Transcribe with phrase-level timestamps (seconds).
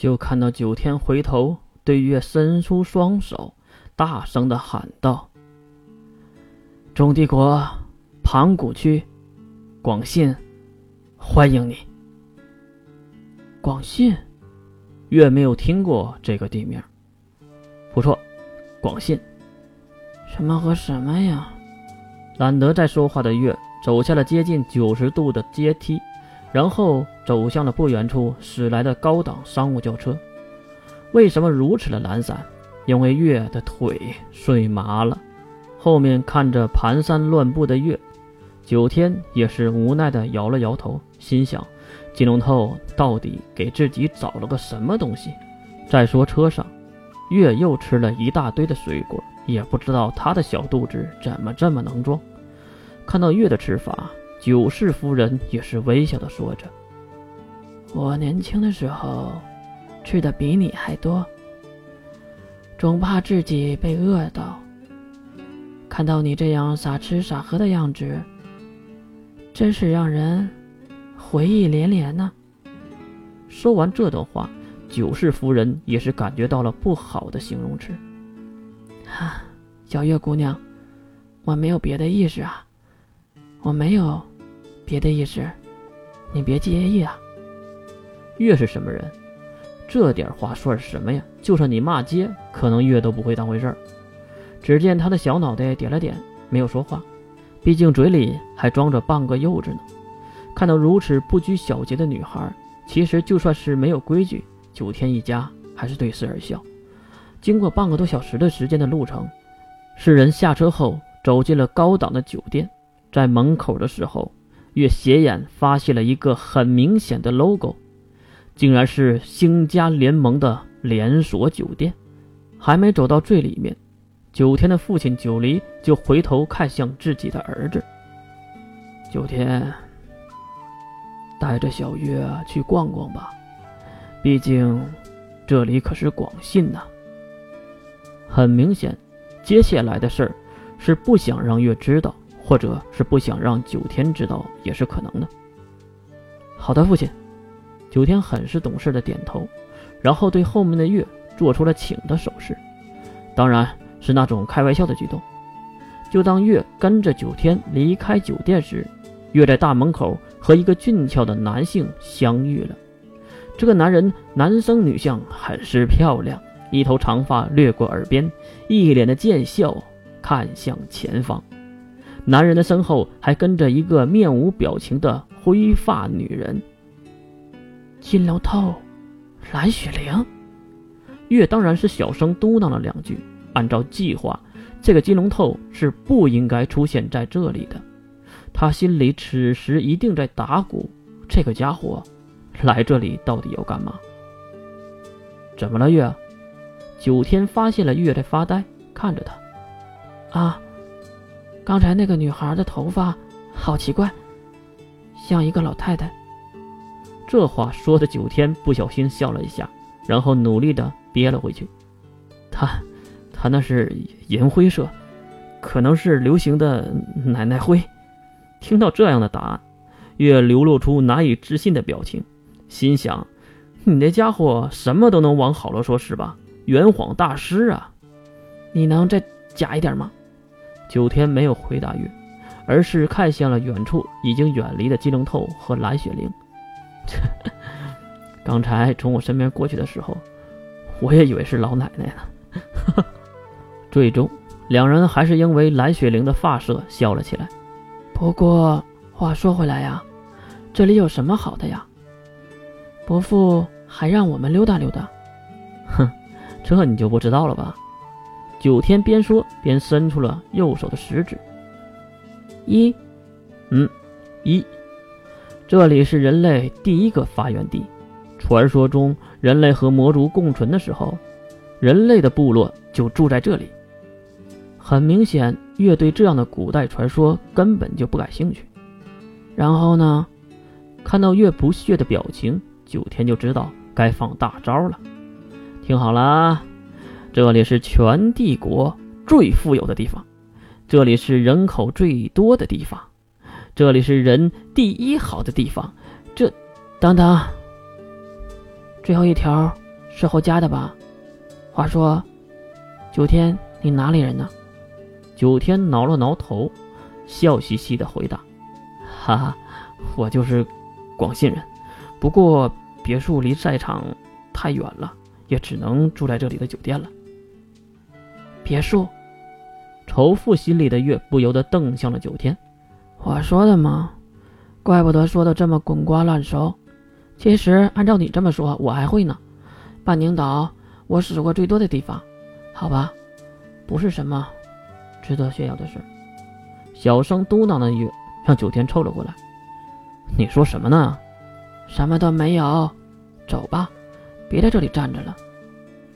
[0.00, 1.54] 就看到九天回头
[1.84, 3.52] 对月伸出双手，
[3.94, 5.28] 大声的喊道
[6.94, 7.62] ：“中帝国
[8.22, 9.02] 盘古区，
[9.82, 10.34] 广信，
[11.18, 11.76] 欢迎你。”
[13.60, 14.16] 广信，
[15.10, 16.82] 月没有听过这个地名。
[17.92, 18.18] 不错，
[18.80, 19.20] 广信。
[20.26, 21.52] 什么和什么呀？
[22.38, 23.54] 懒得再说话的月
[23.84, 26.00] 走下了接近九十度的阶梯，
[26.52, 30.16] 然后走向了不远处驶来的高档商务轿车。
[31.12, 32.40] 为什么如此的懒散？
[32.86, 34.00] 因为月的腿
[34.30, 35.18] 睡麻了。
[35.78, 37.98] 后面看着蹒跚乱步的月，
[38.64, 41.64] 九天也是无奈的摇了摇头，心想：
[42.12, 45.30] 金龙头到底给自己找了个什么东西？
[45.88, 46.66] 再说车上。
[47.30, 52.18] 月又吃了一大堆的水果，也不知道他的小肚子怎么这么能装。
[53.06, 56.66] 看到月的吃法，九世夫人也是微笑的说着
[57.94, 59.32] ：“我年轻的时候
[60.02, 61.24] 吃的比你还多，
[62.78, 64.58] 总怕自己被饿到。
[65.88, 68.18] 看到你这样傻吃傻喝的样子，
[69.52, 70.48] 真是让人
[71.18, 72.32] 回忆连连呢。”
[73.48, 74.48] 说完这段话。
[74.88, 77.92] 九世夫人也是感觉到了不好的形容词。
[79.06, 79.40] 哈，
[79.84, 80.60] 小月姑娘，
[81.44, 82.66] 我没有别的意思啊，
[83.60, 84.20] 我没有
[84.90, 85.40] 别的意思，
[86.32, 87.16] 你别介意啊。
[88.38, 89.08] 月是什么人？
[89.86, 91.22] 这点话算什么呀？
[91.40, 93.76] 就算你骂街，可能月都不会当回事儿。
[94.60, 97.00] 只见他的小脑袋点了点，没有说话，
[97.62, 99.78] 毕竟嘴里还装着半个柚子呢。
[100.56, 102.52] 看到如此不拘小节的女孩，
[102.88, 104.44] 其实就算是没有规矩。
[104.72, 106.60] 九天一家还是对视而笑。
[107.40, 109.24] 经过半个多小时的时间的路程，
[109.96, 112.68] 四人下车后走进了高档的酒店。
[113.12, 114.30] 在门口的时候，
[114.74, 117.76] 月斜眼发现了一个很明显的 logo，
[118.54, 121.92] 竟然是星家联盟的连锁酒店。
[122.62, 123.74] 还没走到最里面，
[124.32, 127.82] 九天的父亲九黎就回头看向自己的儿子
[129.10, 129.72] ：“九天，
[131.40, 133.30] 带着小月去逛逛吧。”
[134.22, 134.78] 毕竟，
[135.46, 136.82] 这里可是广信呐。
[138.28, 138.94] 很明显，
[139.42, 140.36] 接下来的事儿
[140.78, 142.14] 是不想让月知道，
[142.50, 145.28] 或者是不想让九天知道，也是可能的。
[146.58, 147.08] 好的，父亲。
[147.88, 149.46] 九天很是懂事的点头，
[150.00, 151.06] 然后对后面的月
[151.36, 152.56] 做出了请的手势，
[153.36, 153.68] 当然
[154.00, 155.22] 是那种开玩笑的举动。
[156.10, 158.84] 就当月跟着九天离开酒店时，
[159.30, 162.74] 月在大门口和一个俊俏的男性相遇了。
[163.56, 168.28] 这个男人男生女相，很是漂亮，一头长发掠过耳边，
[168.66, 169.80] 一脸的贱笑，
[170.20, 171.40] 看向前方。
[172.24, 176.60] 男人的身后还跟着一个面无表情的灰发女人。
[178.00, 178.74] 金龙透，
[179.52, 180.24] 蓝雪玲。
[181.28, 183.18] 月当然是小声嘟囔了两句。
[183.52, 184.38] 按照计划，
[184.80, 187.80] 这个金龙透是不应该出现在这里的。
[188.52, 190.88] 他心里此时一定在打鼓，
[191.28, 192.02] 这个家伙。
[192.62, 193.94] 来这里到底要干嘛？
[195.56, 196.14] 怎么了，月？
[196.98, 200.38] 九天发现了月在发呆，看着他。
[200.38, 200.60] 啊，
[201.64, 203.16] 刚才那个女孩的头发
[203.54, 204.10] 好奇怪，
[205.28, 206.10] 像一个老太太。
[207.28, 209.68] 这话说的九天不小心笑了一下，
[210.06, 211.68] 然后努力的憋了回去。
[212.50, 212.68] 他，
[213.32, 214.88] 他那是银灰色，
[215.60, 216.92] 可能是流行的
[217.24, 217.80] 奶奶灰。
[218.60, 219.60] 听到这样的答案，
[220.16, 222.24] 月流露出难以置信的表情。
[222.68, 223.26] 心想
[223.84, 226.36] ：“你那家伙什么都能往好了说，是吧？
[226.64, 227.92] 圆谎大师啊！
[228.72, 229.22] 你能再
[229.54, 230.10] 假一点吗？”
[230.90, 232.10] 九天没有回答月，
[232.66, 236.28] 而是看向了远处已经远离的金龙透和蓝雪玲。
[238.44, 240.18] 刚才从我身边过去的时候，
[241.00, 243.04] 我也以为是老奶奶呢。
[243.92, 244.28] 最终，
[244.68, 247.48] 两人还是因为蓝雪玲的发色笑了起来。
[248.12, 250.02] 不过话说回来呀，
[250.72, 251.86] 这里有什么好的呀？
[253.06, 255.08] 伯父还让我们溜达溜达，
[255.86, 256.10] 哼，
[256.64, 257.76] 这你就不知道了吧？
[258.60, 261.36] 九天边说边伸出了右手的食指。
[262.66, 262.94] 一，
[263.70, 263.88] 嗯，
[264.44, 264.64] 一，
[265.66, 267.82] 这里是人类第一个发源地。
[268.38, 271.16] 传说中，人类和魔族共存的时候，
[271.80, 273.68] 人类的部落就住在这里。
[274.78, 278.64] 很明显，月对这样的古代传说根本就不感兴趣。
[279.56, 280.26] 然后呢？
[281.02, 282.60] 看到月不屑的表情。
[282.84, 284.98] 九天就知道该放大招了，
[285.80, 286.60] 听好了，
[287.32, 290.26] 这里是全帝国最富有的地方，
[290.88, 293.00] 这里是人口最多的地方，
[293.76, 295.94] 这里是人第一好的地方。
[296.34, 296.52] 这，
[296.98, 297.40] 等等，
[299.04, 299.72] 最后一条
[300.10, 300.92] 是后加的吧？
[301.70, 302.20] 话说，
[303.12, 304.48] 九天，你哪里人呢？
[305.36, 306.70] 九天挠了挠头，
[307.28, 308.40] 笑嘻嘻的回答
[309.22, 309.56] ：“哈哈，
[310.16, 310.66] 我就是
[311.16, 311.62] 广信人，
[312.18, 312.70] 不过
[313.04, 314.04] 别墅离赛场
[314.52, 315.14] 太远了，
[315.46, 317.08] 也只能住在这里的酒店了。”
[318.62, 319.06] 别墅，
[320.06, 322.56] 仇富心里的月不由得瞪向了九天。
[323.18, 324.10] 我说的嘛？
[324.82, 326.74] 怪不得说的这么滚瓜烂熟。
[327.36, 329.36] 其实按照你这么说，我还会呢。
[330.04, 330.70] 半宁岛，
[331.06, 332.20] 我使过最多的地方，
[332.72, 333.12] 好吧，
[333.86, 334.46] 不是什么。
[335.22, 336.00] 值得炫耀的事，
[336.94, 338.10] 小声嘟囔的月
[338.46, 339.34] 让九天凑了过来。
[340.36, 341.18] 你说什么呢？
[341.86, 342.90] 什么都没有。
[343.46, 343.90] 走吧，
[344.48, 345.36] 别在这里站着了。